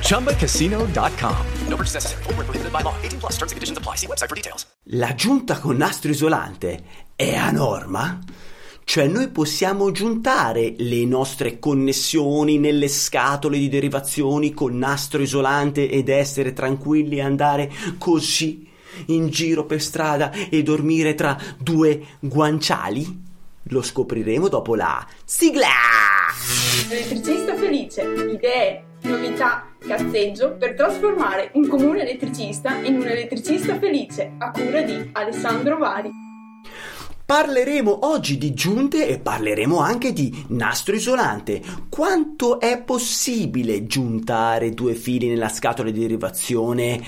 ChumbaCasino.com. 0.00 1.36
No 1.68 1.76
purchase 1.76 1.94
necessary. 1.94 2.22
Full 2.24 2.34
prohibited 2.34 2.72
by 2.72 2.82
law. 2.82 2.94
18 3.02 3.20
plus 3.20 3.36
terms 3.36 3.52
and 3.52 3.56
conditions 3.56 3.78
apply. 3.78 3.96
See 3.96 4.06
website 4.06 4.28
for 4.28 4.36
details. 4.36 4.66
La 4.90 5.14
giunta 5.14 5.58
con 5.58 5.76
nastro 5.76 6.10
isolante 6.10 6.82
è 7.14 7.34
a 7.34 7.50
norma? 7.50 8.18
Cioè 8.84 9.06
noi 9.06 9.28
possiamo 9.28 9.90
giuntare 9.90 10.74
le 10.78 11.04
nostre 11.04 11.58
connessioni 11.58 12.58
nelle 12.58 12.88
scatole 12.88 13.58
di 13.58 13.68
derivazioni 13.68 14.54
con 14.54 14.78
nastro 14.78 15.20
isolante 15.20 15.90
ed 15.90 16.08
essere 16.08 16.54
tranquilli 16.54 17.16
e 17.18 17.20
andare 17.20 17.70
così 17.98 18.66
in 19.06 19.28
giro 19.28 19.66
per 19.66 19.82
strada 19.82 20.30
e 20.30 20.62
dormire 20.62 21.14
tra 21.14 21.38
due 21.58 22.02
guanciali? 22.20 23.26
Lo 23.70 23.82
scopriremo 23.82 24.48
dopo 24.48 24.74
la 24.74 25.06
sigla! 25.24 25.66
Elettricista 26.88 27.54
felice, 27.54 28.02
idee, 28.02 28.84
novità, 29.02 29.66
cazzeggio 29.78 30.52
per 30.52 30.74
trasformare 30.74 31.50
un 31.54 31.68
comune 31.68 32.00
elettricista 32.00 32.76
in 32.76 32.96
un 32.96 33.06
elettricista 33.06 33.78
felice 33.78 34.32
a 34.38 34.50
cura 34.52 34.80
di 34.80 35.10
Alessandro 35.12 35.76
Vari. 35.76 36.10
Parleremo 37.26 38.06
oggi 38.06 38.38
di 38.38 38.54
giunte 38.54 39.06
e 39.06 39.18
parleremo 39.18 39.78
anche 39.78 40.14
di 40.14 40.46
nastro 40.48 40.94
isolante. 40.94 41.60
Quanto 41.90 42.58
è 42.58 42.80
possibile 42.82 43.84
giuntare 43.86 44.70
due 44.70 44.94
fili 44.94 45.28
nella 45.28 45.50
scatola 45.50 45.90
di 45.90 46.00
derivazione 46.00 47.04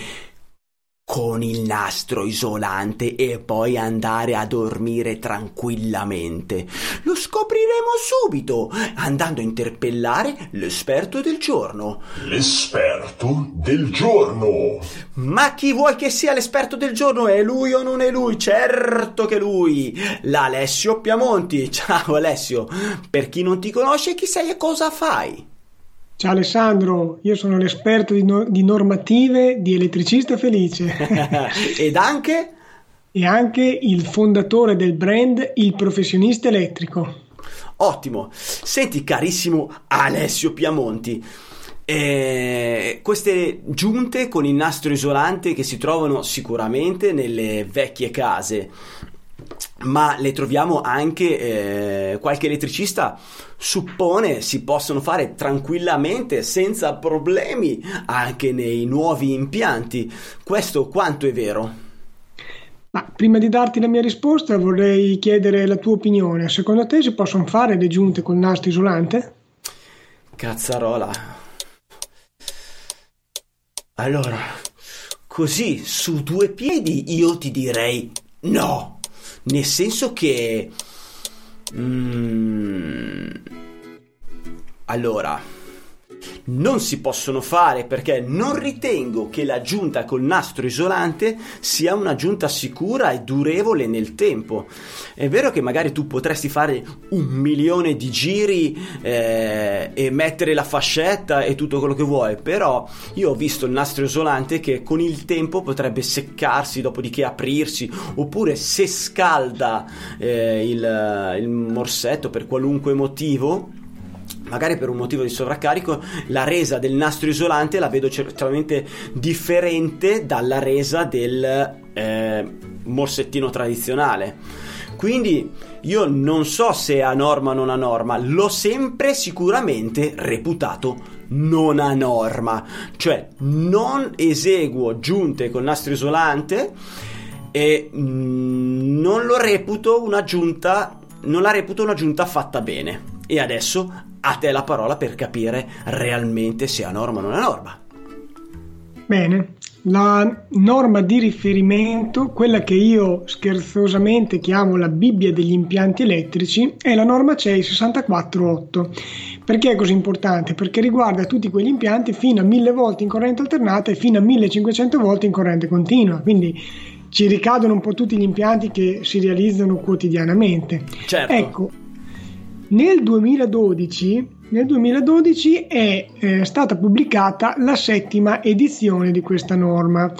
con 1.11 1.43
il 1.43 1.63
nastro 1.63 2.25
isolante 2.25 3.17
e 3.17 3.41
poi 3.41 3.77
andare 3.77 4.37
a 4.37 4.47
dormire 4.47 5.19
tranquillamente. 5.19 6.65
Lo 7.03 7.17
scopriremo 7.17 7.89
subito, 8.23 8.71
andando 8.95 9.41
a 9.41 9.43
interpellare 9.43 10.51
l'esperto 10.53 11.21
del 11.21 11.39
giorno. 11.39 12.01
L'esperto 12.27 13.49
del 13.55 13.91
giorno. 13.91 14.79
Ma 15.15 15.55
chi 15.55 15.73
vuoi 15.73 15.97
che 15.97 16.11
sia 16.11 16.33
l'esperto 16.33 16.77
del 16.77 16.93
giorno? 16.93 17.27
È 17.27 17.43
lui 17.43 17.73
o 17.73 17.83
non 17.83 18.03
è 18.03 18.11
lui? 18.13 18.39
Certo 18.39 19.27
che 19.27 19.41
lui, 19.41 19.93
l'Alessio 20.23 21.01
Piamonti. 21.01 21.73
Ciao 21.75 22.15
Alessio, 22.15 22.69
per 23.11 23.29
chi 23.29 23.43
non 23.43 23.61
ti 23.61 23.73
conosce, 23.73 24.15
chi 24.15 24.27
sei 24.27 24.51
e 24.51 24.57
cosa 24.57 24.93
fai? 24.93 25.50
Ciao 26.21 26.33
Alessandro, 26.33 27.19
io 27.23 27.35
sono 27.35 27.57
l'esperto 27.57 28.13
di, 28.13 28.23
no- 28.23 28.45
di 28.45 28.63
normative 28.63 29.63
di 29.63 29.73
elettricista 29.73 30.37
felice. 30.37 30.95
Ed 31.79 31.97
anche? 31.97 32.53
E 33.11 33.25
anche 33.25 33.63
il 33.63 34.05
fondatore 34.05 34.77
del 34.77 34.93
brand 34.93 35.53
Il 35.55 35.75
Professionista 35.75 36.49
Elettrico. 36.49 37.23
Ottimo. 37.77 38.29
Senti 38.33 39.03
carissimo 39.03 39.73
Alessio 39.87 40.53
Piamonti, 40.53 41.25
eh, 41.87 43.01
queste 43.03 43.63
giunte 43.65 44.29
con 44.29 44.45
il 44.45 44.53
nastro 44.53 44.93
isolante 44.93 45.55
che 45.55 45.63
si 45.63 45.79
trovano 45.79 46.21
sicuramente 46.21 47.13
nelle 47.13 47.65
vecchie 47.65 48.11
case 48.11 48.69
ma 49.85 50.17
le 50.19 50.33
troviamo 50.33 50.81
anche 50.81 52.13
eh, 52.13 52.19
qualche 52.19 52.47
elettricista 52.47 53.19
suppone 53.57 54.41
si 54.41 54.63
possono 54.63 55.01
fare 55.01 55.35
tranquillamente 55.35 56.43
senza 56.43 56.95
problemi 56.95 57.83
anche 58.07 58.53
nei 58.53 58.85
nuovi 58.85 59.33
impianti 59.33 60.13
questo 60.45 60.89
quanto 60.89 61.27
è 61.27 61.33
vero? 61.33 61.89
Ma 62.93 63.05
prima 63.15 63.39
di 63.39 63.49
darti 63.49 63.81
la 63.81 63.87
mia 63.87 64.01
risposta 64.01 64.59
vorrei 64.59 65.19
chiedere 65.19 65.67
la 65.67 65.77
tua 65.77 65.93
opinione 65.93 66.49
secondo 66.49 66.87
te 66.87 67.03
si 67.03 67.15
possono 67.15 67.47
fare 67.47 67.77
le 67.77 67.87
giunte 67.87 68.23
col 68.23 68.37
nastro 68.37 68.71
isolante? 68.71 69.35
cazzarola 70.37 71.11
allora 73.95 74.39
così 75.27 75.85
su 75.85 76.23
due 76.23 76.49
piedi 76.49 77.15
io 77.15 77.37
ti 77.37 77.51
direi 77.51 78.11
no 78.41 79.00
nel 79.45 79.65
senso 79.65 80.13
che... 80.13 80.71
Mm, 81.75 83.31
allora, 84.87 85.41
non 86.45 86.81
si 86.81 87.01
possono 87.01 87.41
fare 87.41 87.85
perché 87.85 88.21
non 88.21 88.59
ritengo 88.59 89.29
che 89.29 89.45
la 89.45 89.61
giunta 89.61 90.05
col 90.05 90.23
nastro 90.23 90.67
isolante 90.67 91.37
sia 91.61 91.95
una 91.95 92.15
giunta 92.15 92.49
sicura 92.49 93.11
e 93.11 93.21
durevole 93.21 93.87
nel 93.87 94.15
tempo. 94.15 94.67
È 95.15 95.29
vero 95.29 95.51
che 95.51 95.61
magari 95.61 95.93
tu 95.93 96.07
potresti 96.07 96.49
fare 96.49 96.85
un 97.11 97.25
milione 97.25 97.97
di 97.97 98.11
giri 98.11 98.77
eh, 99.03 99.91
e 99.95 100.11
mettere 100.11 100.55
la 100.55 100.65
fascetta 100.65 101.43
e 101.43 101.55
tutto 101.55 101.79
quello 101.79 101.95
che 101.95 102.03
vuoi, 102.03 102.37
però 102.41 102.89
io 103.15 103.31
ho 103.31 103.35
visto 103.35 103.67
il 103.67 103.73
nastro 103.73 104.05
isolante 104.05 104.61
che 104.61 104.83
con 104.83 105.01
il 105.01 105.25
tempo 105.25 105.63
potrebbe 105.63 106.03
seccarsi, 106.03 106.81
dopodiché 106.81 107.25
aprirsi, 107.25 107.91
oppure 108.15 108.57
se 108.57 108.87
scalda 108.87 109.87
eh, 110.19 110.69
il, 110.69 111.37
il 111.41 111.49
morsetto 111.49 112.31
per 112.31 112.47
qualunque 112.47 112.95
motivo 112.95 113.79
magari 114.51 114.77
per 114.77 114.89
un 114.89 114.97
motivo 114.97 115.23
di 115.23 115.29
sovraccarico, 115.29 116.03
la 116.27 116.45
resa 116.45 116.79
del 116.79 116.93
nastro 116.93 117.31
isolante 117.31 117.79
la 117.79 117.89
vedo 117.89 118.11
certamente 118.11 118.87
differente 119.13 120.27
dalla 120.27 120.59
resa 120.59 121.05
del 121.05 121.79
eh, 121.93 122.49
morsettino 122.85 123.49
tradizionale. 123.51 124.37
Quindi 124.97 125.51
io 125.83 126.07
non 126.07 126.45
so 126.45 126.73
se 126.73 126.97
è 126.97 127.01
a 127.01 127.15
norma 127.15 127.53
o 127.53 127.55
non 127.55 127.71
a 127.71 127.77
norma, 127.77 128.19
l'ho 128.19 128.49
sempre 128.49 129.15
sicuramente 129.15 130.13
reputato 130.15 131.19
non 131.29 131.79
a 131.79 131.95
norma, 131.95 132.65
cioè 132.97 133.29
non 133.39 134.13
eseguo 134.17 134.99
giunte 134.99 135.49
con 135.49 135.63
nastro 135.63 135.93
isolante 135.93 136.73
e 137.51 137.91
mm, 137.95 139.01
non 139.01 139.25
lo 139.25 139.39
reputo 139.39 140.03
una 140.03 140.23
giunta 140.23 140.99
non 141.23 141.43
la 141.43 141.51
reputo 141.51 141.83
una 141.83 141.95
giunta 141.95 142.27
fatta 142.27 142.61
bene. 142.61 143.19
E 143.27 143.41
adesso 143.41 144.09
a 144.21 144.35
te 144.37 144.53
la 144.53 144.63
parola 144.63 144.97
per 144.97 145.15
capire 145.15 145.67
realmente 145.85 146.67
se 146.67 146.85
è 146.85 146.91
norma 146.93 147.19
o 147.21 147.23
non 147.23 147.33
è 147.35 147.41
norma. 147.41 147.79
Bene, 149.07 149.55
la 149.83 150.45
norma 150.51 151.01
di 151.01 151.19
riferimento, 151.19 152.29
quella 152.29 152.61
che 152.61 152.75
io 152.75 153.23
scherzosamente 153.25 154.39
chiamo 154.39 154.77
la 154.77 154.89
Bibbia 154.89 155.33
degli 155.33 155.53
impianti 155.53 156.03
elettrici, 156.03 156.75
è 156.81 156.95
la 156.95 157.05
norma 157.05 157.35
CEI 157.35 157.63
648. 157.63 158.91
Perché 159.45 159.73
è 159.73 159.77
così 159.77 159.93
importante? 159.93 160.55
Perché 160.55 160.81
riguarda 160.81 161.25
tutti 161.25 161.51
quegli 161.51 161.67
impianti 161.67 162.13
fino 162.13 162.41
a 162.41 162.45
1000 162.45 162.73
volte 162.73 163.03
in 163.03 163.09
corrente 163.09 163.43
alternata 163.43 163.91
e 163.91 163.95
fino 163.95 164.19
a 164.19 164.21
1500 164.21 164.99
volte 164.99 165.27
in 165.27 165.33
corrente 165.33 165.67
continua. 165.67 166.19
Quindi 166.19 166.61
ci 167.09 167.27
ricadono 167.27 167.73
un 167.73 167.81
po' 167.81 167.95
tutti 167.95 168.17
gli 168.17 168.23
impianti 168.23 168.71
che 168.71 169.01
si 169.03 169.19
realizzano 169.19 169.77
quotidianamente. 169.77 170.85
Certo. 171.07 171.33
Ecco, 171.33 171.71
nel 172.71 173.03
2012, 173.03 174.29
nel 174.51 174.67
2012 174.67 175.67
è 175.67 176.07
eh, 176.19 176.45
stata 176.45 176.77
pubblicata 176.77 177.55
la 177.59 177.75
settima 177.75 178.41
edizione 178.43 179.11
di 179.11 179.21
questa 179.21 179.57
norma. 179.57 180.13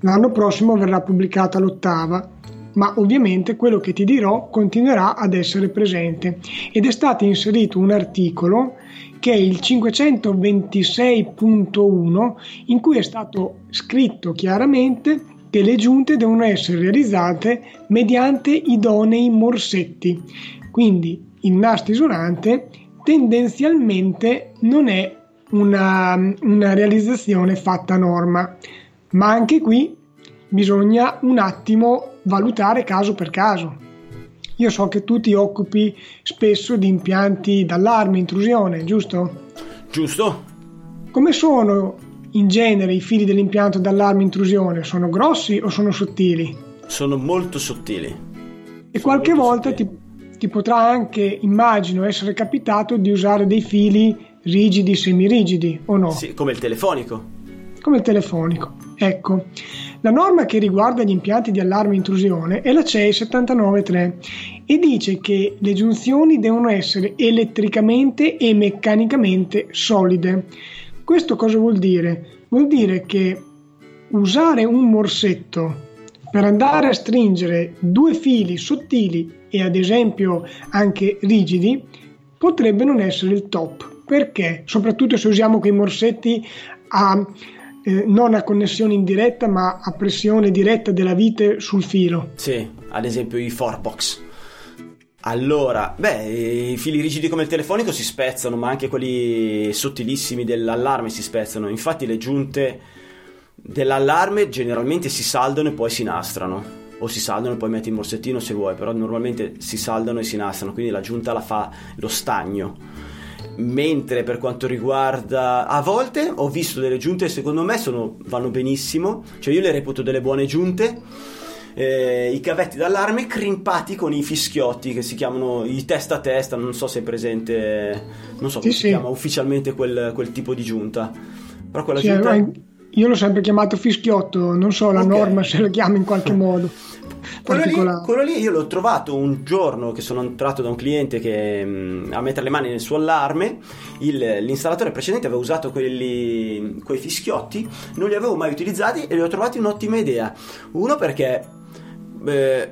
L'anno 0.00 0.30
prossimo 0.30 0.74
verrà 0.76 1.02
pubblicata 1.02 1.58
l'ottava, 1.58 2.26
ma 2.74 2.94
ovviamente 2.96 3.56
quello 3.56 3.78
che 3.78 3.92
ti 3.92 4.04
dirò 4.04 4.48
continuerà 4.48 5.16
ad 5.16 5.34
essere 5.34 5.68
presente 5.68 6.38
ed 6.72 6.86
è 6.86 6.90
stato 6.90 7.24
inserito 7.24 7.78
un 7.78 7.90
articolo 7.90 8.76
che 9.18 9.32
è 9.32 9.36
il 9.36 9.58
526.1 9.60 12.32
in 12.66 12.80
cui 12.80 12.96
è 12.96 13.02
stato 13.02 13.56
scritto 13.70 14.32
chiaramente 14.32 15.20
che 15.50 15.62
le 15.62 15.76
giunte 15.76 16.16
devono 16.16 16.44
essere 16.44 16.78
realizzate 16.78 17.62
mediante 17.88 18.50
idonei 18.50 19.28
morsetti. 19.28 20.22
Quindi 20.70 21.27
il 21.40 21.52
nastro 21.52 21.92
isolante 21.92 22.68
tendenzialmente 23.04 24.52
non 24.60 24.88
è 24.88 25.16
una, 25.50 26.14
una 26.42 26.74
realizzazione 26.74 27.56
fatta 27.56 27.94
a 27.94 27.98
norma, 27.98 28.56
ma 29.12 29.28
anche 29.30 29.60
qui 29.60 29.96
bisogna 30.48 31.18
un 31.22 31.38
attimo 31.38 32.12
valutare 32.22 32.84
caso 32.84 33.14
per 33.14 33.30
caso. 33.30 33.76
Io 34.56 34.70
so 34.70 34.88
che 34.88 35.04
tu 35.04 35.20
ti 35.20 35.34
occupi 35.34 35.94
spesso 36.22 36.76
di 36.76 36.88
impianti 36.88 37.64
d'allarme, 37.64 38.18
intrusione, 38.18 38.84
giusto? 38.84 39.46
Giusto. 39.90 40.44
Come 41.10 41.32
sono 41.32 41.96
in 42.32 42.48
genere 42.48 42.92
i 42.92 43.00
fili 43.00 43.24
dell'impianto 43.24 43.78
d'allarme 43.78 44.22
intrusione? 44.24 44.82
Sono 44.82 45.08
grossi 45.08 45.58
o 45.62 45.70
sono 45.70 45.92
sottili? 45.92 46.54
Sono 46.86 47.16
molto 47.16 47.58
sottili. 47.58 48.06
E 48.90 48.98
Sono 48.98 49.02
qualche 49.02 49.32
volta 49.32 49.72
ti, 49.72 49.84
sottili. 49.84 49.97
ti 49.97 49.97
potrà 50.46 50.76
anche, 50.76 51.38
immagino, 51.40 52.04
essere 52.04 52.32
capitato 52.32 52.96
di 52.96 53.10
usare 53.10 53.48
dei 53.48 53.60
fili 53.60 54.16
rigidi, 54.42 54.94
semirigidi 54.94 55.80
o 55.86 55.96
no? 55.96 56.12
Sì, 56.12 56.32
come 56.34 56.52
il 56.52 56.60
telefonico. 56.60 57.36
come 57.80 57.96
il 57.96 58.02
telefonico. 58.02 58.74
Ecco, 58.96 59.46
la 60.00 60.10
norma 60.10 60.44
che 60.44 60.58
riguarda 60.58 61.02
gli 61.02 61.10
impianti 61.10 61.50
di 61.50 61.58
allarme 61.58 61.96
intrusione 61.96 62.60
è 62.60 62.72
la 62.72 62.84
CEI 62.84 63.12
793 63.12 64.18
e 64.66 64.78
dice 64.78 65.18
che 65.18 65.56
le 65.58 65.72
giunzioni 65.72 66.38
devono 66.38 66.68
essere 66.68 67.14
elettricamente 67.16 68.36
e 68.36 68.54
meccanicamente 68.54 69.68
solide. 69.70 70.46
Questo 71.02 71.36
cosa 71.36 71.58
vuol 71.58 71.78
dire? 71.78 72.44
Vuol 72.48 72.66
dire 72.66 73.02
che 73.06 73.42
usare 74.10 74.64
un 74.64 74.90
morsetto 74.90 75.86
per 76.30 76.44
andare 76.44 76.88
a 76.88 76.92
stringere 76.92 77.74
due 77.78 78.14
fili 78.14 78.56
sottili 78.56 79.46
e 79.48 79.62
ad 79.62 79.76
esempio 79.76 80.44
anche 80.70 81.18
rigidi 81.22 81.82
potrebbe 82.36 82.84
non 82.84 83.00
essere 83.00 83.34
il 83.34 83.48
top. 83.48 84.04
Perché? 84.06 84.62
Soprattutto 84.64 85.16
se 85.16 85.28
usiamo 85.28 85.58
quei 85.58 85.72
morsetti 85.72 86.46
a 86.88 87.26
eh, 87.84 88.04
non 88.06 88.34
a 88.34 88.42
connessione 88.42 88.94
indiretta 88.94 89.48
ma 89.48 89.80
a 89.82 89.92
pressione 89.92 90.50
diretta 90.50 90.90
della 90.92 91.14
vite 91.14 91.60
sul 91.60 91.82
filo. 91.82 92.30
Sì, 92.34 92.68
ad 92.90 93.04
esempio 93.04 93.38
i 93.38 93.50
Forbox. 93.50 94.26
Allora, 95.22 95.94
beh, 95.96 96.72
i 96.72 96.76
fili 96.76 97.00
rigidi 97.00 97.28
come 97.28 97.42
il 97.42 97.48
telefonico 97.48 97.90
si 97.92 98.04
spezzano, 98.04 98.56
ma 98.56 98.68
anche 98.68 98.88
quelli 98.88 99.72
sottilissimi 99.72 100.44
dell'allarme 100.44 101.10
si 101.10 101.22
spezzano. 101.22 101.68
Infatti 101.68 102.06
le 102.06 102.18
giunte 102.18 102.80
dell'allarme 103.60 104.48
generalmente 104.48 105.08
si 105.08 105.22
saldano 105.22 105.68
e 105.68 105.72
poi 105.72 105.90
si 105.90 106.02
nastrano. 106.02 106.76
O 107.00 107.06
si 107.06 107.20
saldano 107.20 107.54
e 107.54 107.56
poi 107.58 107.68
metti 107.68 107.88
il 107.88 107.94
morsettino 107.94 108.40
se 108.40 108.54
vuoi, 108.54 108.74
però 108.74 108.92
normalmente 108.92 109.54
si 109.58 109.76
saldano 109.76 110.18
e 110.18 110.24
si 110.24 110.36
nastrano, 110.36 110.72
quindi 110.72 110.90
la 110.90 111.00
giunta 111.00 111.32
la 111.32 111.40
fa 111.40 111.70
lo 111.96 112.08
stagno. 112.08 112.76
Mentre 113.56 114.22
per 114.24 114.38
quanto 114.38 114.66
riguarda 114.66 115.66
a 115.68 115.80
volte 115.80 116.32
ho 116.34 116.48
visto 116.48 116.80
delle 116.80 116.96
giunte 116.96 117.28
secondo 117.28 117.62
me 117.62 117.78
sono, 117.78 118.16
vanno 118.26 118.50
benissimo, 118.50 119.22
cioè 119.38 119.54
io 119.54 119.60
le 119.60 119.70
reputo 119.70 120.02
delle 120.02 120.20
buone 120.20 120.44
giunte. 120.46 121.00
Eh, 121.74 122.32
I 122.34 122.40
cavetti 122.40 122.76
d'allarme 122.76 123.26
crimpati 123.28 123.94
con 123.94 124.12
i 124.12 124.22
fischiotti 124.24 124.92
che 124.92 125.02
si 125.02 125.14
chiamano 125.14 125.64
i 125.64 125.84
testa 125.84 126.16
a 126.16 126.20
testa, 126.20 126.56
non 126.56 126.74
so 126.74 126.88
se 126.88 127.00
è 127.00 127.02
presente, 127.02 128.04
non 128.40 128.50
so 128.50 128.60
Sì, 128.60 128.60
come 128.60 128.72
sì. 128.72 128.80
si 128.80 128.86
chiama 128.88 129.08
ufficialmente 129.08 129.72
quel, 129.74 130.10
quel 130.14 130.32
tipo 130.32 130.54
di 130.54 130.64
giunta. 130.64 131.12
Però 131.70 131.84
quella 131.84 132.00
Sì, 132.00 132.06
giunta 132.08 132.30
io 132.98 133.08
l'ho 133.08 133.14
sempre 133.14 133.40
chiamato 133.42 133.76
fischiotto, 133.76 134.52
non 134.54 134.72
so 134.72 134.90
la 134.90 135.00
Ok. 135.02 135.06
norma 135.06 135.42
se 135.44 135.58
lo 135.58 135.70
chiama 135.70 135.96
in 135.96 136.04
qualche 136.04 136.32
modo 136.44 136.68
Quello 137.42 137.64
lì, 137.64 137.72
quello 138.04 138.22
lì 138.22 138.38
io 138.40 138.50
l'ho 138.50 138.66
trovato 138.66 139.16
un 139.16 139.42
giorno 139.44 139.92
che 139.92 140.00
sono 140.00 140.22
entrato 140.22 140.62
da 140.62 140.68
un 140.68 140.76
cliente 140.76 141.18
che 141.18 141.64
mh, 141.64 142.10
a 142.12 142.20
mettere 142.20 142.44
le 142.44 142.50
mani 142.50 142.68
nel 142.68 142.80
suo 142.80 142.96
allarme. 142.96 143.58
Il- 144.00 144.38
l'installatore 144.40 144.92
precedente 144.92 145.26
aveva 145.26 145.40
usato 145.40 145.70
quelli, 145.70 146.80
quei 146.84 146.98
fischiotti, 146.98 147.68
non 147.96 148.08
li 148.08 148.14
avevo 148.14 148.36
mai 148.36 148.50
utilizzati 148.50 149.04
e 149.06 149.14
li 149.14 149.20
ho 149.20 149.28
trovati 149.28 149.58
un'ottima 149.58 149.96
idea. 149.96 150.32
Uno 150.72 150.96
perché 150.96 151.44
eh, 152.26 152.68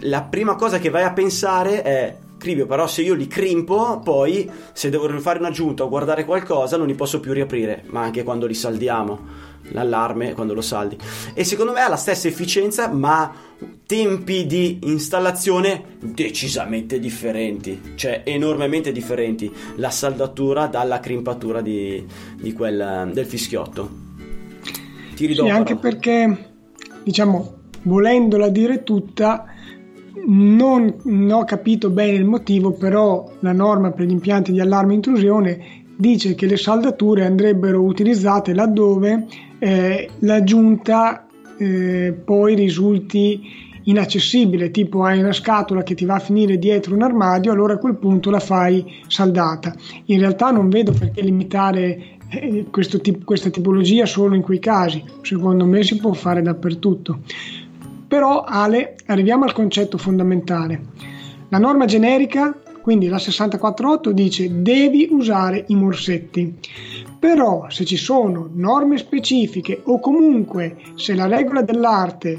la 0.00 0.22
prima 0.22 0.54
cosa 0.56 0.78
che 0.78 0.90
vai 0.90 1.04
a 1.04 1.12
pensare 1.12 1.82
è. 1.82 2.16
Cribio, 2.38 2.66
però 2.66 2.86
se 2.86 3.02
io 3.02 3.14
li 3.14 3.26
crimpo, 3.26 4.00
poi 4.04 4.48
se 4.72 4.90
devo 4.90 5.08
rifare 5.08 5.40
un'aggiunta 5.40 5.82
o 5.82 5.88
guardare 5.88 6.24
qualcosa 6.24 6.76
non 6.76 6.86
li 6.86 6.94
posso 6.94 7.18
più 7.18 7.32
riaprire, 7.32 7.82
ma 7.88 8.02
anche 8.02 8.22
quando 8.22 8.46
li 8.46 8.54
saldiamo, 8.54 9.18
l'allarme 9.70 10.32
quando 10.32 10.54
lo 10.54 10.60
saldi. 10.60 10.96
E 11.34 11.44
secondo 11.44 11.72
me 11.72 11.80
ha 11.80 11.88
la 11.88 11.96
stessa 11.96 12.28
efficienza, 12.28 12.88
ma 12.88 13.32
tempi 13.86 14.46
di 14.46 14.80
installazione 14.82 15.96
decisamente 16.00 16.98
differenti, 16.98 17.94
cioè 17.94 18.22
enormemente 18.24 18.92
differenti, 18.92 19.50
la 19.76 19.90
saldatura 19.90 20.66
dalla 20.66 21.00
crimpatura 21.00 21.60
di, 21.60 22.04
di 22.36 22.52
quel, 22.52 23.10
del 23.12 23.26
fischiotto. 23.26 24.06
Ti 25.14 25.26
ridò 25.26 25.44
Sì, 25.44 25.50
anche 25.50 25.74
però. 25.74 25.80
perché, 25.80 26.50
diciamo, 27.02 27.54
volendola 27.82 28.48
dire 28.48 28.82
tutta, 28.84 29.46
non, 30.26 30.94
non 31.04 31.30
ho 31.30 31.44
capito 31.44 31.90
bene 31.90 32.16
il 32.16 32.24
motivo, 32.24 32.72
però 32.72 33.32
la 33.40 33.52
norma 33.52 33.90
per 33.92 34.06
gli 34.06 34.10
impianti 34.12 34.52
di 34.52 34.60
allarme 34.60 34.94
intrusione 34.94 35.84
dice 35.96 36.34
che 36.34 36.46
le 36.46 36.56
saldature 36.56 37.24
andrebbero 37.24 37.82
utilizzate 37.82 38.54
laddove 38.54 39.26
eh, 39.58 40.08
l'aggiunta 40.20 41.26
eh, 41.58 42.12
poi 42.24 42.54
risulti 42.54 43.66
inaccessibile, 43.84 44.70
tipo 44.70 45.04
hai 45.04 45.18
una 45.18 45.32
scatola 45.32 45.82
che 45.82 45.94
ti 45.94 46.04
va 46.04 46.16
a 46.16 46.20
finire 46.20 46.58
dietro 46.58 46.94
un 46.94 47.02
armadio, 47.02 47.52
allora 47.52 47.74
a 47.74 47.78
quel 47.78 47.96
punto 47.96 48.30
la 48.30 48.40
fai 48.40 48.84
saldata. 49.06 49.74
In 50.06 50.18
realtà 50.20 50.50
non 50.50 50.68
vedo 50.68 50.92
perché 50.92 51.22
limitare 51.22 52.18
eh, 52.28 52.66
tip- 53.00 53.24
questa 53.24 53.50
tipologia 53.50 54.04
solo 54.04 54.34
in 54.34 54.42
quei 54.42 54.58
casi, 54.58 55.02
secondo 55.22 55.64
me 55.64 55.82
si 55.82 55.96
può 55.96 56.12
fare 56.12 56.42
dappertutto. 56.42 57.20
Però 58.06 58.44
Ale, 58.44 58.96
arriviamo 59.06 59.44
al 59.44 59.52
concetto 59.52 59.98
fondamentale. 59.98 60.80
La 61.48 61.58
norma 61.58 61.86
generica, 61.86 62.54
quindi 62.82 63.08
la 63.08 63.18
648, 63.18 64.12
dice 64.12 64.62
devi 64.62 65.08
usare 65.10 65.64
i 65.68 65.74
morsetti. 65.74 66.54
Però 67.18 67.66
se 67.68 67.84
ci 67.84 67.96
sono 67.96 68.48
norme 68.52 68.96
specifiche 68.96 69.80
o 69.84 69.98
comunque 69.98 70.76
se 70.94 71.14
la 71.14 71.26
regola 71.26 71.62
dell'arte 71.62 72.38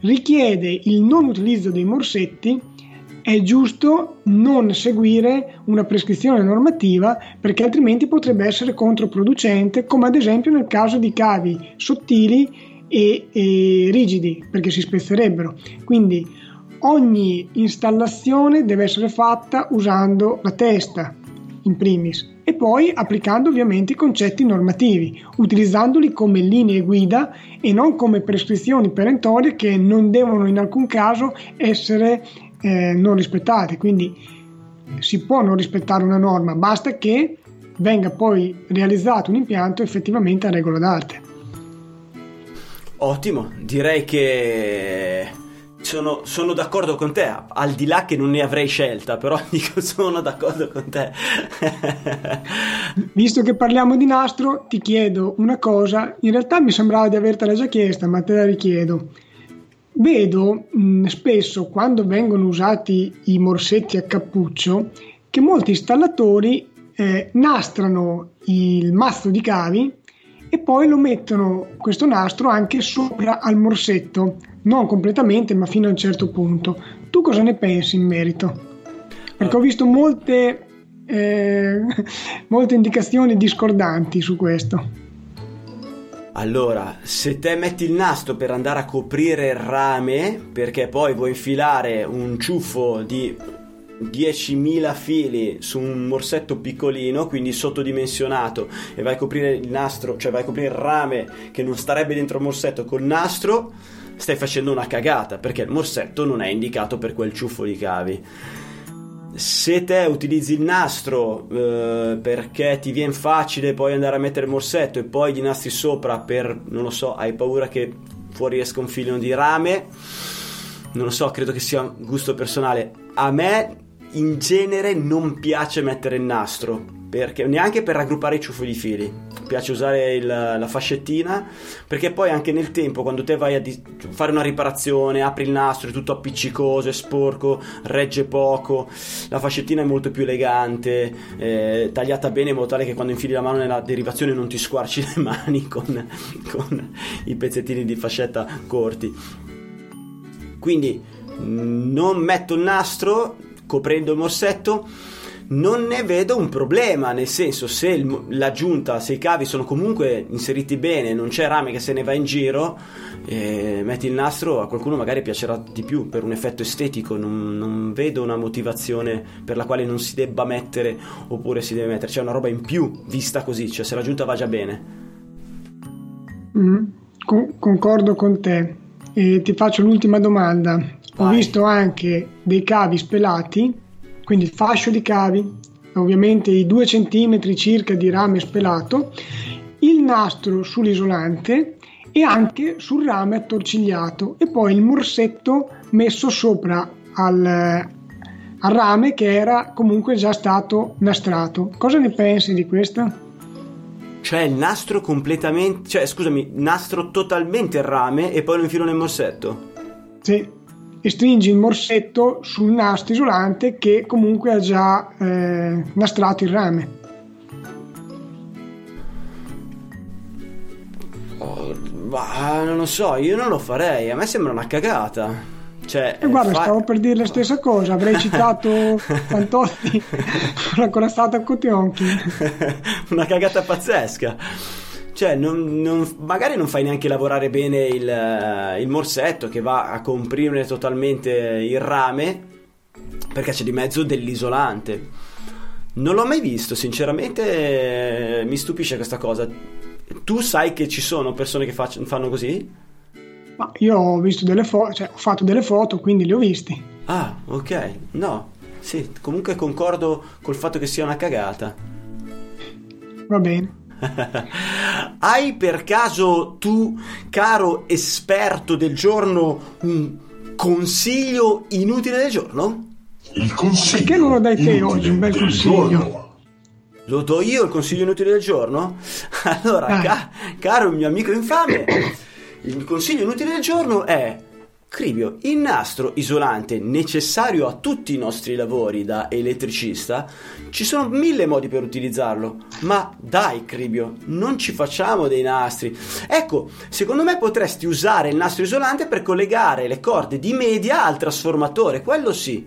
richiede 0.00 0.80
il 0.84 1.02
non 1.02 1.26
utilizzo 1.26 1.70
dei 1.70 1.84
morsetti, 1.84 2.60
è 3.22 3.40
giusto 3.40 4.16
non 4.24 4.74
seguire 4.74 5.60
una 5.64 5.84
prescrizione 5.84 6.42
normativa 6.42 7.16
perché 7.40 7.64
altrimenti 7.64 8.06
potrebbe 8.06 8.46
essere 8.46 8.74
controproducente, 8.74 9.86
come 9.86 10.08
ad 10.08 10.14
esempio 10.14 10.52
nel 10.52 10.66
caso 10.66 10.98
di 10.98 11.12
cavi 11.14 11.58
sottili 11.76 12.74
e, 12.86 13.28
e 13.32 13.88
rigidi, 13.90 14.44
perché 14.50 14.70
si 14.70 14.82
spezzerebbero. 14.82 15.54
Quindi 15.84 16.26
ogni 16.86 17.48
installazione 17.52 18.64
deve 18.64 18.84
essere 18.84 19.08
fatta 19.08 19.68
usando 19.70 20.40
la 20.42 20.50
testa 20.50 21.14
in 21.62 21.76
primis 21.76 22.32
e 22.44 22.54
poi 22.54 22.90
applicando 22.94 23.48
ovviamente 23.48 23.92
i 23.92 23.96
concetti 23.96 24.44
normativi, 24.44 25.22
utilizzandoli 25.36 26.12
come 26.12 26.40
linee 26.40 26.82
guida 26.82 27.32
e 27.60 27.72
non 27.72 27.96
come 27.96 28.20
prescrizioni 28.20 28.90
perentorie 28.90 29.56
che 29.56 29.76
non 29.78 30.10
devono 30.10 30.46
in 30.46 30.58
alcun 30.58 30.86
caso 30.86 31.34
essere 31.56 32.22
eh, 32.60 32.92
non 32.92 33.14
rispettate. 33.14 33.78
Quindi 33.78 34.14
si 34.98 35.24
può 35.24 35.42
non 35.42 35.56
rispettare 35.56 36.04
una 36.04 36.18
norma, 36.18 36.54
basta 36.54 36.98
che 36.98 37.38
venga 37.78 38.10
poi 38.10 38.54
realizzato 38.68 39.30
un 39.30 39.36
impianto 39.36 39.82
effettivamente 39.82 40.46
a 40.46 40.50
regola 40.50 40.78
d'arte. 40.78 41.22
Ottimo, 42.98 43.50
direi 43.62 44.04
che 44.04 45.28
sono, 45.84 46.20
sono 46.24 46.52
d'accordo 46.52 46.96
con 46.96 47.12
te, 47.12 47.32
al 47.48 47.72
di 47.72 47.86
là 47.86 48.04
che 48.04 48.16
non 48.16 48.30
ne 48.30 48.42
avrei 48.42 48.66
scelta, 48.66 49.16
però 49.16 49.38
dico 49.50 49.80
sono 49.80 50.20
d'accordo 50.20 50.68
con 50.68 50.88
te. 50.88 51.12
Visto 53.12 53.42
che 53.42 53.54
parliamo 53.54 53.96
di 53.96 54.06
nastro, 54.06 54.66
ti 54.68 54.80
chiedo 54.80 55.34
una 55.38 55.58
cosa, 55.58 56.16
in 56.20 56.32
realtà 56.32 56.60
mi 56.60 56.70
sembrava 56.70 57.08
di 57.08 57.16
avertela 57.16 57.54
già 57.54 57.66
chiesta, 57.66 58.06
ma 58.06 58.22
te 58.22 58.34
la 58.34 58.44
richiedo. 58.44 59.08
Vedo 59.92 60.64
mh, 60.70 61.04
spesso 61.06 61.66
quando 61.66 62.04
vengono 62.06 62.46
usati 62.46 63.12
i 63.24 63.38
morsetti 63.38 63.96
a 63.96 64.02
cappuccio 64.02 64.90
che 65.30 65.40
molti 65.40 65.70
installatori 65.70 66.68
eh, 66.96 67.30
nastrano 67.32 68.30
il 68.44 68.92
mazzo 68.92 69.30
di 69.30 69.40
cavi 69.40 69.92
e 70.54 70.58
poi 70.60 70.86
lo 70.86 70.96
mettono 70.96 71.66
questo 71.78 72.06
nastro 72.06 72.48
anche 72.48 72.80
sopra 72.80 73.40
al 73.40 73.56
morsetto, 73.56 74.36
non 74.62 74.86
completamente, 74.86 75.52
ma 75.52 75.66
fino 75.66 75.88
a 75.88 75.90
un 75.90 75.96
certo 75.96 76.30
punto. 76.30 76.80
Tu 77.10 77.22
cosa 77.22 77.42
ne 77.42 77.54
pensi 77.54 77.96
in 77.96 78.06
merito? 78.06 78.82
Perché 79.36 79.56
ho 79.56 79.58
visto 79.58 79.84
molte, 79.84 80.66
eh, 81.06 81.80
molte 82.46 82.74
indicazioni 82.76 83.36
discordanti 83.36 84.20
su 84.20 84.36
questo. 84.36 85.02
Allora, 86.34 86.98
se 87.02 87.40
te 87.40 87.56
metti 87.56 87.84
il 87.84 87.92
nastro 87.92 88.36
per 88.36 88.52
andare 88.52 88.78
a 88.78 88.84
coprire 88.84 89.48
il 89.48 89.56
rame, 89.56 90.40
perché 90.52 90.86
poi 90.86 91.14
vuoi 91.14 91.30
infilare 91.30 92.04
un 92.04 92.38
ciuffo 92.38 93.02
di 93.02 93.36
10.000 94.02 94.94
fili 94.94 95.56
su 95.60 95.78
un 95.78 96.06
morsetto 96.06 96.58
piccolino, 96.58 97.26
quindi 97.26 97.52
sottodimensionato, 97.52 98.68
e 98.94 99.02
vai 99.02 99.14
a 99.14 99.16
coprire 99.16 99.54
il 99.54 99.68
nastro, 99.68 100.16
cioè 100.16 100.32
vai 100.32 100.42
a 100.42 100.44
coprire 100.44 100.68
il 100.68 100.74
rame 100.74 101.26
che 101.52 101.62
non 101.62 101.76
starebbe 101.76 102.14
dentro 102.14 102.38
il 102.38 102.44
morsetto 102.44 102.84
col 102.84 103.02
nastro, 103.02 103.72
stai 104.16 104.36
facendo 104.36 104.72
una 104.72 104.86
cagata, 104.86 105.38
perché 105.38 105.62
il 105.62 105.70
morsetto 105.70 106.24
non 106.24 106.40
è 106.40 106.48
indicato 106.48 106.98
per 106.98 107.14
quel 107.14 107.32
ciuffo 107.32 107.64
di 107.64 107.76
cavi. 107.76 108.24
Se 109.36 109.82
te 109.82 110.06
utilizzi 110.08 110.52
il 110.52 110.60
nastro 110.60 111.48
eh, 111.50 112.18
perché 112.22 112.78
ti 112.80 112.92
viene 112.92 113.12
facile 113.12 113.74
poi 113.74 113.92
andare 113.92 114.14
a 114.14 114.20
mettere 114.20 114.46
il 114.46 114.52
morsetto 114.52 115.00
e 115.00 115.04
poi 115.04 115.32
gli 115.32 115.42
nastri 115.42 115.70
sopra 115.70 116.20
per, 116.20 116.56
non 116.68 116.84
lo 116.84 116.90
so, 116.90 117.16
hai 117.16 117.34
paura 117.34 117.66
che 117.66 117.92
fuori 118.30 118.60
esca 118.60 118.78
un 118.78 118.86
filino 118.86 119.18
di 119.18 119.34
rame, 119.34 119.86
non 120.92 121.06
lo 121.06 121.10
so, 121.10 121.30
credo 121.32 121.50
che 121.50 121.58
sia 121.58 121.80
un 121.80 121.94
gusto 121.98 122.34
personale. 122.34 122.92
A 123.14 123.32
me 123.32 123.83
in 124.14 124.38
genere 124.38 124.94
non 124.94 125.38
piace 125.38 125.82
mettere 125.82 126.16
il 126.16 126.22
nastro, 126.22 126.84
perché, 127.08 127.46
neanche 127.46 127.82
per 127.82 127.96
raggruppare 127.96 128.36
i 128.36 128.40
ciuffoli 128.40 128.72
di 128.72 128.78
fili. 128.78 129.12
Piace 129.46 129.72
usare 129.72 130.14
il, 130.14 130.26
la 130.26 130.66
fascettina, 130.66 131.46
perché 131.86 132.12
poi 132.12 132.30
anche 132.30 132.50
nel 132.50 132.70
tempo, 132.70 133.02
quando 133.02 133.22
te 133.22 133.36
vai 133.36 133.54
a 133.54 133.60
di- 133.60 133.80
fare 134.10 134.32
una 134.32 134.42
riparazione, 134.42 135.22
apri 135.22 135.44
il 135.44 135.50
nastro, 135.50 135.90
è 135.90 135.92
tutto 135.92 136.12
appiccicoso, 136.12 136.88
è 136.88 136.92
sporco, 136.92 137.62
regge 137.82 138.24
poco. 138.24 138.88
La 139.28 139.38
fascettina 139.38 139.82
è 139.82 139.84
molto 139.84 140.10
più 140.10 140.22
elegante, 140.22 141.14
eh, 141.36 141.90
tagliata 141.92 142.30
bene 142.30 142.50
in 142.50 142.56
modo 142.56 142.68
tale 142.68 142.84
che 142.84 142.94
quando 142.94 143.12
infili 143.12 143.34
la 143.34 143.42
mano 143.42 143.58
nella 143.58 143.80
derivazione 143.80 144.32
non 144.32 144.48
ti 144.48 144.58
squarci 144.58 145.04
le 145.14 145.22
mani 145.22 145.68
con, 145.68 146.08
con 146.50 146.94
i 147.26 147.34
pezzettini 147.36 147.84
di 147.84 147.96
fascetta 147.96 148.46
corti. 148.66 149.14
Quindi 150.58 151.02
non 151.36 152.16
metto 152.18 152.54
il 152.54 152.62
nastro 152.62 153.36
coprendo 153.66 154.12
il 154.12 154.18
morsetto 154.18 154.86
non 155.46 155.84
ne 155.84 156.02
vedo 156.02 156.38
un 156.38 156.48
problema, 156.48 157.12
nel 157.12 157.26
senso 157.26 157.66
se 157.66 157.88
il, 157.88 158.24
la 158.28 158.50
giunta, 158.50 158.98
se 159.00 159.14
i 159.14 159.18
cavi 159.18 159.44
sono 159.44 159.64
comunque 159.64 160.24
inseriti 160.28 160.76
bene, 160.76 161.12
non 161.12 161.28
c'è 161.28 161.46
rame 161.46 161.70
che 161.70 161.80
se 161.80 161.92
ne 161.92 162.02
va 162.02 162.14
in 162.14 162.24
giro, 162.24 162.78
eh, 163.26 163.82
metti 163.84 164.06
il 164.06 164.14
nastro, 164.14 164.62
a 164.62 164.68
qualcuno 164.68 164.96
magari 164.96 165.20
piacerà 165.20 165.62
di 165.70 165.82
più 165.82 166.08
per 166.08 166.24
un 166.24 166.32
effetto 166.32 166.62
estetico, 166.62 167.16
non, 167.16 167.58
non, 167.58 167.92
vedo 167.92 168.22
una 168.22 168.36
motivazione 168.36 169.22
per 169.44 169.56
la 169.56 169.66
quale 169.66 169.84
non 169.84 169.98
si 169.98 170.14
debba 170.14 170.44
mettere 170.44 170.96
oppure 171.28 171.60
si 171.60 171.74
deve 171.74 171.88
mettere, 171.88 172.10
c'è 172.10 172.22
una 172.22 172.32
roba 172.32 172.48
in 172.48 172.62
più 172.62 173.04
vista 173.06 173.42
così, 173.42 173.70
cioè 173.70 173.84
se 173.84 173.94
la 173.94 174.02
giunta 174.02 174.24
va 174.24 174.34
già 174.34 174.46
bene. 174.46 175.02
Mm, 176.56 176.84
con- 177.24 177.58
concordo 177.58 178.14
con 178.14 178.40
te. 178.40 178.76
E 179.12 179.42
ti 179.42 179.52
faccio 179.52 179.82
l'ultima 179.82 180.18
domanda. 180.18 180.82
Vai. 181.16 181.26
Ho 181.26 181.36
visto 181.36 181.64
anche 181.64 182.28
dei 182.42 182.62
cavi 182.62 182.98
spelati, 182.98 183.72
quindi 184.24 184.46
il 184.46 184.50
fascio 184.50 184.90
di 184.90 185.02
cavi, 185.02 185.44
ovviamente 185.94 186.50
i 186.50 186.66
2 186.66 186.84
cm 186.84 187.54
circa 187.54 187.94
di 187.94 188.10
rame 188.10 188.40
spelato, 188.40 189.12
il 189.80 190.00
nastro 190.02 190.62
sull'isolante 190.62 191.76
e 192.10 192.22
anche 192.22 192.76
sul 192.78 193.04
rame 193.04 193.36
attorcigliato 193.36 194.36
e 194.38 194.48
poi 194.48 194.72
il 194.74 194.82
morsetto 194.82 195.68
messo 195.90 196.30
sopra 196.30 196.88
al, 197.14 197.44
al 197.44 198.72
rame 198.72 199.14
che 199.14 199.34
era 199.34 199.72
comunque 199.74 200.14
già 200.14 200.32
stato 200.32 200.94
nastrato. 200.98 201.72
Cosa 201.76 201.98
ne 201.98 202.10
pensi 202.10 202.54
di 202.54 202.66
questo? 202.66 203.22
Cioè 204.20 204.40
il 204.40 204.54
nastro 204.54 205.00
completamente, 205.00 205.88
cioè 205.88 206.06
scusami, 206.06 206.50
nastro 206.54 207.10
totalmente 207.10 207.78
il 207.78 207.84
rame 207.84 208.32
e 208.32 208.42
poi 208.42 208.56
lo 208.56 208.62
infilo 208.62 208.84
nel 208.84 208.94
morsetto? 208.94 209.72
Sì, 210.22 210.48
e 211.06 211.10
stringi 211.10 211.50
il 211.50 211.56
morsetto 211.56 212.38
sul 212.42 212.72
nastro 212.72 213.12
isolante 213.12 213.76
che 213.76 214.06
comunque 214.06 214.54
ha 214.54 214.58
già 214.58 215.06
eh, 215.18 215.84
nastrato 215.92 216.44
il 216.44 216.50
rame. 216.50 216.88
Oh, 221.36 221.74
ma 222.08 222.62
non 222.64 222.78
lo 222.78 222.86
so, 222.86 223.16
io 223.16 223.36
non 223.36 223.50
lo 223.50 223.58
farei, 223.58 224.10
a 224.10 224.16
me 224.16 224.24
sembra 224.24 224.52
una 224.52 224.66
cagata. 224.66 225.52
Cioè, 225.84 226.20
e 226.22 226.26
guarda, 226.26 226.52
fa... 226.52 226.62
stavo 226.62 226.82
per 226.82 226.98
dire 226.98 227.16
la 227.16 227.26
stessa 227.26 227.58
cosa, 227.58 227.92
avrei 227.92 228.18
citato 228.18 228.96
Fantotti 228.96 230.02
con 230.10 230.84
la 230.84 230.88
corazzata 230.88 231.36
a 231.36 231.40
Cotionchi. 231.42 232.06
Una 233.12 233.26
cagata 233.26 233.60
pazzesca. 233.60 234.36
Cioè, 235.14 235.36
non, 235.36 235.80
non, 235.80 236.16
magari 236.18 236.56
non 236.56 236.66
fai 236.66 236.82
neanche 236.82 237.06
lavorare 237.06 237.48
bene 237.48 237.86
il, 237.86 238.08
eh, 238.08 238.82
il 238.82 238.88
morsetto 238.88 239.48
che 239.48 239.60
va 239.60 239.92
a 239.92 240.00
comprimere 240.00 240.66
totalmente 240.66 241.30
il 241.30 241.78
rame 241.80 242.52
perché 243.32 243.52
c'è 243.52 243.62
di 243.62 243.72
mezzo 243.72 244.02
dell'isolante. 244.02 245.08
Non 245.94 246.16
l'ho 246.16 246.26
mai 246.26 246.40
visto, 246.40 246.74
sinceramente 246.74 248.42
mi 248.44 248.56
stupisce 248.56 248.96
questa 248.96 249.16
cosa. 249.16 249.48
Tu 250.24 250.40
sai 250.40 250.72
che 250.72 250.88
ci 250.88 251.00
sono 251.00 251.32
persone 251.32 251.64
che 251.64 251.72
faccio, 251.72 252.04
fanno 252.04 252.28
così? 252.28 252.68
Ma 253.56 253.70
io 253.78 253.96
ho 253.96 254.20
visto 254.20 254.44
delle 254.44 254.64
foto, 254.64 254.92
cioè 254.94 255.10
ho 255.12 255.16
fatto 255.16 255.44
delle 255.44 255.62
foto, 255.62 256.00
quindi 256.00 256.24
li 256.24 256.32
ho 256.32 256.38
visti. 256.38 256.82
Ah, 257.04 257.36
ok. 257.44 257.92
No, 258.12 258.50
sì, 258.80 259.12
comunque 259.20 259.54
concordo 259.54 260.24
col 260.42 260.56
fatto 260.56 260.80
che 260.80 260.86
sia 260.86 261.04
una 261.04 261.16
cagata. 261.16 261.74
Va 263.28 263.38
bene. 263.38 263.82
Hai 265.18 265.54
per 265.54 265.84
caso 265.84 266.56
tu, 266.58 266.98
caro 267.30 267.84
esperto 267.88 268.76
del 268.76 268.94
giorno, 268.94 269.76
un 269.80 270.16
consiglio 270.56 271.66
inutile 271.70 272.18
del 272.18 272.30
giorno? 272.30 272.88
Il 273.32 273.54
consiglio. 273.54 274.04
Perché 274.04 274.16
non 274.16 274.30
lo 274.32 274.38
dai 274.40 274.56
te 274.56 274.82
oggi 274.82 275.08
un 275.08 275.18
bel 275.18 275.36
consiglio? 275.36 275.88
Giorno. 275.88 276.22
Lo 277.06 277.22
do 277.22 277.42
io 277.42 277.64
il 277.64 277.70
consiglio 277.70 278.04
inutile 278.04 278.32
del 278.32 278.40
giorno? 278.40 278.96
Allora, 279.44 279.86
ah. 279.86 280.00
ca- 280.00 280.30
caro 280.58 280.90
mio 280.90 281.06
amico 281.06 281.32
infame. 281.32 281.84
Il 282.62 282.84
consiglio 282.84 283.24
inutile 283.24 283.52
del 283.52 283.60
giorno 283.60 284.06
è 284.06 284.38
Cribio, 284.94 285.38
il 285.40 285.56
nastro 285.56 286.12
isolante 286.14 286.78
necessario 286.78 287.66
a 287.66 287.72
tutti 287.72 288.14
i 288.14 288.16
nostri 288.16 288.54
lavori 288.54 289.04
da 289.04 289.28
elettricista, 289.28 290.24
ci 290.70 290.84
sono 290.84 291.08
mille 291.08 291.46
modi 291.46 291.66
per 291.66 291.82
utilizzarlo, 291.82 292.66
ma 292.82 293.12
dai 293.18 293.64
Cribio, 293.64 294.14
non 294.26 294.56
ci 294.56 294.70
facciamo 294.70 295.26
dei 295.26 295.42
nastri. 295.42 295.98
Ecco, 296.28 296.70
secondo 296.90 297.24
me 297.24 297.38
potresti 297.38 297.86
usare 297.86 298.28
il 298.28 298.36
nastro 298.36 298.62
isolante 298.62 299.08
per 299.08 299.22
collegare 299.22 299.88
le 299.88 299.98
corde 299.98 300.38
di 300.38 300.52
media 300.52 301.04
al 301.04 301.16
trasformatore, 301.16 302.00
quello 302.00 302.32
sì. 302.32 302.64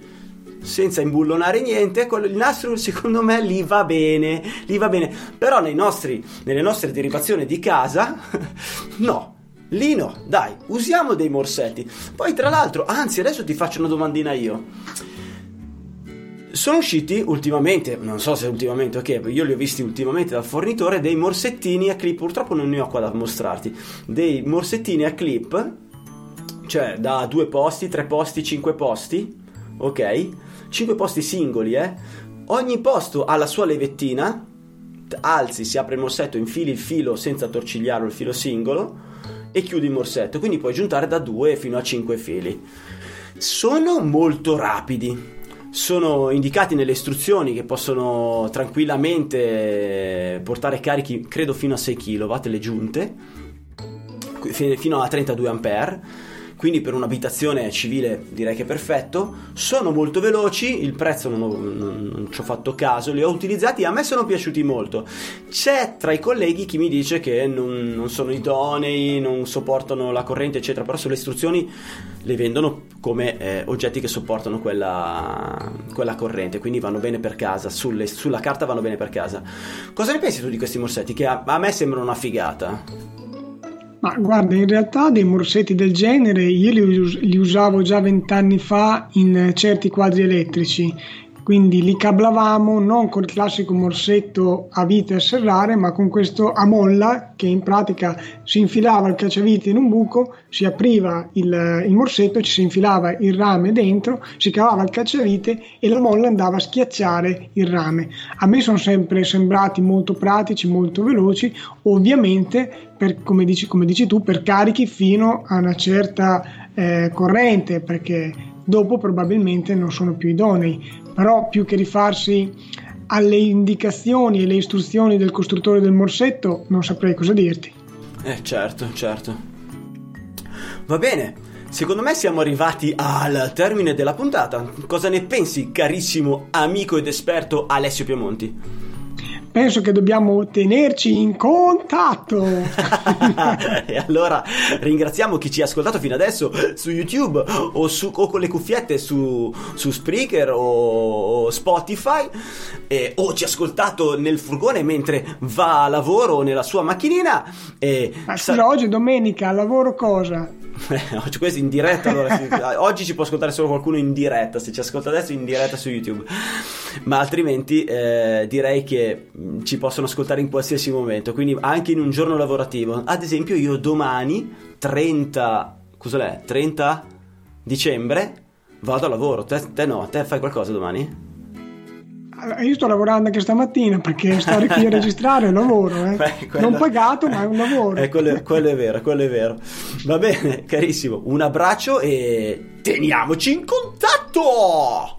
Senza 0.62 1.00
imbullonare 1.00 1.62
niente, 1.62 2.10
il 2.12 2.36
nastro 2.36 2.75
secondo 2.75 3.22
me 3.24 3.41
lì 3.41 3.63
va 3.63 3.86
bene, 3.86 4.43
lì 4.65 4.77
va 4.77 4.89
bene. 4.89 5.15
Però 5.38 5.62
nostri, 5.74 6.22
nelle 6.43 6.62
nostre 6.62 6.91
derivazioni 6.91 7.46
di 7.46 7.57
casa, 7.60 8.19
no, 8.98 9.37
Lino, 9.70 10.24
dai, 10.26 10.54
usiamo 10.68 11.14
dei 11.14 11.28
morsetti. 11.28 11.90
Poi, 12.16 12.34
tra 12.34 12.50
l'altro, 12.50 12.86
anzi, 12.86 13.20
adesso 13.20 13.44
ti 13.44 13.54
faccio 13.54 13.80
una 13.80 13.90
domandina 13.90 14.32
io. 14.32 14.64
Sono 16.52 16.78
usciti 16.78 17.22
ultimamente, 17.26 17.98
non 18.02 18.20
so 18.20 18.34
se 18.34 18.48
ultimamente, 18.48 18.98
ok, 18.98 19.22
io 19.28 19.44
li 19.44 19.52
ho 19.52 19.58
visti 19.58 19.82
ultimamente 19.82 20.34
dal 20.34 20.46
fornitore, 20.46 21.02
dei 21.02 21.16
morsettini 21.16 21.90
a 21.90 21.96
clip. 21.96 22.18
Purtroppo 22.18 22.56
non 22.56 22.70
ne 22.70 22.80
ho 22.80 22.88
qua 22.88 23.02
da 23.02 23.14
mostrarti. 23.14 23.76
Dei 24.06 24.42
morsettini 24.44 25.04
a 25.04 25.14
clip, 25.14 25.74
cioè 26.66 26.96
da 26.98 27.26
due 27.26 27.48
posti, 27.48 27.90
tre 27.90 28.06
posti, 28.06 28.44
cinque 28.44 28.74
posti, 28.74 29.36
ok? 29.78 30.30
Cinque 30.70 30.96
posti 30.96 31.22
singoli, 31.22 31.74
eh? 31.74 31.94
Ogni 32.48 32.80
posto 32.80 33.26
ha 33.26 33.36
la 33.36 33.46
sua 33.46 33.66
levettina. 33.66 34.46
Alzi, 35.20 35.66
si 35.66 35.78
apre 35.78 35.96
il 35.96 36.02
morsetto, 36.02 36.38
infili 36.38 36.72
il 36.72 36.78
filo 36.78 37.18
senza 37.18 37.48
torcigliarlo, 37.48 38.08
il 38.08 38.14
filo 38.14 38.32
singolo 38.32 39.07
e 39.51 39.62
chiudi 39.62 39.86
il 39.86 39.92
morsetto, 39.92 40.39
quindi 40.39 40.58
puoi 40.58 40.74
giuntare 40.74 41.08
da 41.08 41.20
2 41.20 41.56
fino 41.56 41.77
a 41.77 41.84
5 41.84 42.18
fili. 42.18 42.62
Sono 43.38 44.00
molto 44.00 44.56
rapidi, 44.58 45.36
sono 45.70 46.32
indicati 46.32 46.75
nelle 46.75 46.92
istruzioni 46.92 47.54
che 47.54 47.63
possono 47.63 48.50
tranquillamente 48.51 50.42
portare 50.44 50.80
carichi, 50.80 51.27
credo 51.27 51.54
fino 51.54 51.75
a 51.75 51.77
6 51.77 51.96
kW 51.96 52.36
le 52.44 52.60
giunte, 52.60 53.13
fino 54.51 55.01
a 55.01 55.08
32 55.08 55.50
A 55.50 55.60
quindi 56.58 56.82
per 56.82 56.96
un'abitazione 56.96 57.70
civile 57.70 58.26
direi 58.30 58.56
che 58.56 58.64
è 58.64 58.66
perfetto. 58.66 59.36
Sono 59.54 59.92
molto 59.92 60.20
veloci, 60.20 60.84
il 60.84 60.94
prezzo 60.94 61.30
non, 61.30 61.44
ho, 61.44 61.56
non, 61.56 62.10
non, 62.12 62.28
ci 62.32 62.42
ho 62.42 62.44
fatto 62.44 62.74
caso, 62.74 63.14
li 63.14 63.22
ho 63.22 63.30
utilizzati 63.30 63.86
a 63.86 63.92
me 63.92 64.04
sono 64.04 64.26
piaciuti 64.26 64.64
molto. 64.64 65.08
C'è 65.50 65.98
tra 66.00 66.12
i 66.12 66.20
colleghi 66.20 66.66
chi 66.66 66.80
mi 66.80 66.90
dice 66.90 67.20
che 67.20 67.46
non, 67.46 67.94
non 67.96 68.10
sono 68.10 68.32
idonei, 68.32 69.22
non 69.22 69.46
sopportano 69.46 70.12
la 70.12 70.24
corrente, 70.24 70.58
eccetera, 70.58 70.84
però 70.84 70.98
sulle 70.98 71.14
istruzioni 71.14 71.72
le 72.24 72.36
vendono 72.36 72.86
come 73.00 73.38
eh, 73.38 73.64
oggetti 73.68 74.00
che 74.00 74.08
sopportano 74.08 74.60
quella, 74.60 75.72
quella, 75.94 76.16
corrente, 76.16 76.58
quindi 76.58 76.80
vanno 76.80 76.98
bene 76.98 77.20
per 77.20 77.36
casa, 77.36 77.70
Sulle, 77.70 78.08
sulla 78.08 78.40
carta 78.40 78.66
vanno 78.66 78.82
bene 78.82 78.98
per 78.98 79.10
casa. 79.10 79.44
Cosa 79.94 80.12
ne 80.12 80.20
pensi 80.20 80.42
tu 80.42 80.50
di 80.50 80.58
questi 80.58 80.80
morsetti 80.80 81.14
che 81.14 81.28
a, 81.28 81.44
a 81.46 81.58
me 81.60 81.72
sembrano 81.72 82.04
una 82.04 82.16
figata? 82.16 83.17
Ma 84.00 84.13
guarda, 84.20 84.54
in 84.56 84.68
realtà 84.68 85.10
dei 85.10 85.24
morsetti 85.24 85.74
del 85.74 85.92
genere 85.92 86.44
io 86.44 86.72
li, 86.72 86.82
us- 87.00 87.20
li 87.20 87.38
usavo 87.38 87.82
già 87.82 88.00
vent'anni 88.00 88.60
fa 88.60 89.08
in 89.13 89.51
certi 89.56 89.89
quadri 89.89 90.22
elettrici 90.22 90.94
quindi 91.48 91.82
li 91.82 91.96
cablavamo 91.96 92.77
non 92.82 93.08
col 93.08 93.25
classico 93.25 93.74
morsetto 93.74 94.68
a 94.70 94.86
vite 94.86 95.13
a 95.13 95.20
serrare 95.22 95.77
ma 95.77 95.94
con 95.94 96.10
questo 96.10 96.51
a 96.51 96.66
molla 96.66 97.32
che 97.38 97.48
in 97.48 97.63
pratica 97.63 98.20
si 98.44 98.60
infilava 98.60 99.08
il 99.08 99.16
cacciavite 99.16 99.70
in 99.70 99.77
un 99.77 99.88
buco 99.88 100.36
si 100.50 100.66
apriva 100.66 101.30
il, 101.36 101.86
il 101.88 101.94
morsetto 101.94 102.42
ci 102.42 102.51
si 102.51 102.63
infilava 102.63 103.16
il 103.20 103.34
rame 103.34 103.72
dentro 103.72 104.22
si 104.36 104.51
cavava 104.51 104.84
il 104.84 104.89
cacciavite 104.89 105.62
e 105.80 105.88
la 105.88 106.01
molla 106.01 106.27
andava 106.27 106.58
a 106.58 106.60
schiacciare 106.60 107.51
il 107.54 107.68
rame. 107.68 108.10
A 108.39 108.46
me 108.46 108.60
sono 108.60 108.75
sempre 108.75 109.24
sembrati 109.24 109.80
molto 109.80 110.16
pratici 110.16 110.68
molto 110.68 111.01
veloci 111.04 111.54
ovviamente 111.84 112.70
per, 112.98 113.24
come, 113.24 113.46
dici, 113.46 113.68
come 113.68 113.86
dici 113.86 114.06
tu 114.06 114.22
per 114.22 114.44
carichi 114.44 114.86
fino 114.86 115.44
a 115.48 115.60
una 115.60 115.75
certa 115.75 116.44
eh, 116.74 117.10
corrente 117.13 117.80
perché 117.80 118.56
dopo 118.68 118.98
probabilmente 118.98 119.74
non 119.74 119.94
sono 119.94 120.14
più 120.16 120.28
idonei, 120.28 121.02
però 121.14 121.48
più 121.48 121.64
che 121.64 121.78
rifarsi 121.78 122.52
alle 123.08 123.38
indicazioni 123.38 124.42
e 124.42 124.46
le 124.46 124.56
istruzioni 124.56 125.16
del 125.16 125.32
costruttore 125.32 125.80
del 125.80 125.94
morsetto 125.94 126.66
non 126.68 126.84
saprei 126.84 127.16
cosa 127.16 127.32
dirti. 127.32 127.72
Eh 128.24 128.44
certo, 128.44 128.92
certo. 128.92 129.36
Va 130.86 130.98
bene, 130.98 131.36
secondo 131.70 132.02
me 132.02 132.14
siamo 132.14 132.42
arrivati 132.42 132.94
al 132.94 133.54
termine 133.56 133.94
della 133.94 134.14
puntata. 134.14 134.70
Cosa 134.86 135.08
ne 135.08 135.24
pensi, 135.24 135.72
carissimo 135.72 136.48
amico 136.52 136.98
ed 136.98 137.08
esperto 137.08 137.68
Alessio 137.68 138.04
Piemonti? 138.04 138.87
Penso 139.58 139.82
che 139.82 139.92
dobbiamo 139.92 140.46
tenerci 140.50 141.20
in 141.20 141.36
contatto. 141.36 142.46
e 143.88 143.98
allora 143.98 144.44
ringraziamo 144.80 145.40
chi 145.40 145.50
ci 145.50 145.62
ha 145.62 145.66
ascoltato 145.66 145.98
fino 145.98 146.14
adesso 146.14 146.52
su 146.76 146.92
YouTube 146.92 147.44
o, 147.74 147.88
su, 147.88 148.12
o 148.14 148.28
con 148.28 148.40
le 148.40 148.48
cuffiette 148.48 149.00
su, 149.00 149.52
su 149.74 149.90
Spreaker 149.90 150.52
o 150.54 151.50
Spotify 151.50 152.30
e, 152.86 153.14
o 153.16 153.34
ci 153.34 153.46
ha 153.46 153.48
ascoltato 153.48 154.16
nel 154.20 154.38
furgone 154.38 154.84
mentre 154.84 155.38
va 155.40 155.86
a 155.86 155.88
lavoro 155.88 156.36
o 156.36 156.42
nella 156.44 156.62
sua 156.62 156.84
macchinina. 156.84 157.52
E, 157.80 158.14
Ma 158.28 158.38
sa- 158.38 158.64
oggi 158.64 158.86
è 158.86 158.90
domenica, 158.90 159.52
lavoro 159.52 159.96
cosa? 159.96 160.48
questo 161.38 161.60
in 161.60 161.69
diretta 161.69 162.10
allora, 162.10 162.39
oggi 162.81 163.05
ci 163.05 163.15
può 163.15 163.24
ascoltare 163.24 163.51
solo 163.51 163.67
qualcuno 163.67 163.98
in 163.98 164.13
diretta 164.13 164.60
se 164.60 164.72
ci 164.72 164.79
ascolta 164.79 165.10
adesso 165.10 165.34
in 165.34 165.46
diretta 165.46 165.75
su 165.77 165.89
youtube. 165.89 166.24
Ma 167.03 167.19
altrimenti 167.19 167.84
eh, 167.84 168.46
direi 168.48 168.84
che 168.84 169.29
mm, 169.38 169.63
ci 169.63 169.77
possono 169.77 170.07
ascoltare 170.07 170.41
in 170.41 170.50
qualsiasi 170.50 170.91
momento 170.91 171.34
quindi 171.34 171.57
anche 171.60 171.91
in 171.91 172.00
un 172.00 172.10
giorno 172.10 172.38
lavorativo. 172.38 173.01
Ad 173.05 173.24
esempio 173.24 173.55
io 173.55 173.77
domani 173.77 174.53
30 174.77 175.79
cos'è? 175.98 176.41
30 176.46 177.05
dicembre 177.63 178.34
vado 178.81 179.05
a 179.05 179.10
lavoro. 179.10 179.43
Te, 179.43 179.74
te 179.74 179.86
no 179.86 180.07
te 180.10 180.24
fai 180.24 180.39
qualcosa 180.39 180.72
domani? 180.72 181.37
Io 182.62 182.74
sto 182.75 182.88
lavorando 182.88 183.27
anche 183.27 183.39
stamattina 183.39 184.00
perché 184.00 184.39
stare 184.39 184.67
qui 184.67 184.86
a 184.88 184.89
registrare 184.89 185.46
è 185.46 185.50
un 185.50 185.56
lavoro, 185.56 186.06
eh. 186.06 186.15
Beh, 186.15 186.48
quello... 186.50 186.70
non 186.70 186.79
pagato 186.79 187.27
ma 187.27 187.41
è 187.41 187.46
un 187.46 187.58
lavoro. 187.58 188.01
Eh, 188.01 188.10
quello, 188.10 188.41
quello, 188.44 188.70
è 188.70 188.75
vero, 188.75 189.01
quello 189.01 189.24
è 189.24 189.29
vero. 189.29 189.58
Va 190.06 190.17
bene, 190.17 190.65
carissimo, 190.65 191.22
un 191.25 191.41
abbraccio 191.41 192.00
e 192.00 192.79
teniamoci 192.82 193.53
in 193.53 193.65
contatto! 193.65 195.15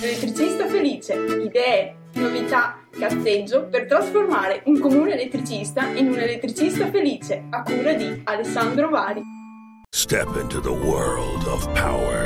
Elettricista 0.00 0.66
felice, 0.66 1.14
idee, 1.14 1.94
novità, 2.14 2.78
cazzeggio 2.90 3.66
per 3.66 3.86
trasformare 3.86 4.62
un 4.66 4.78
comune 4.78 5.12
elettricista 5.12 5.86
in 5.94 6.08
un 6.08 6.18
elettricista 6.18 6.88
felice 6.90 7.44
a 7.50 7.62
cura 7.62 7.92
di 7.94 8.20
Alessandro 8.24 8.88
Vari. 8.88 9.22
Step 9.94 10.36
into 10.36 10.60
the 10.60 10.70
world 10.70 11.46
of 11.46 11.66
power. 11.72 12.25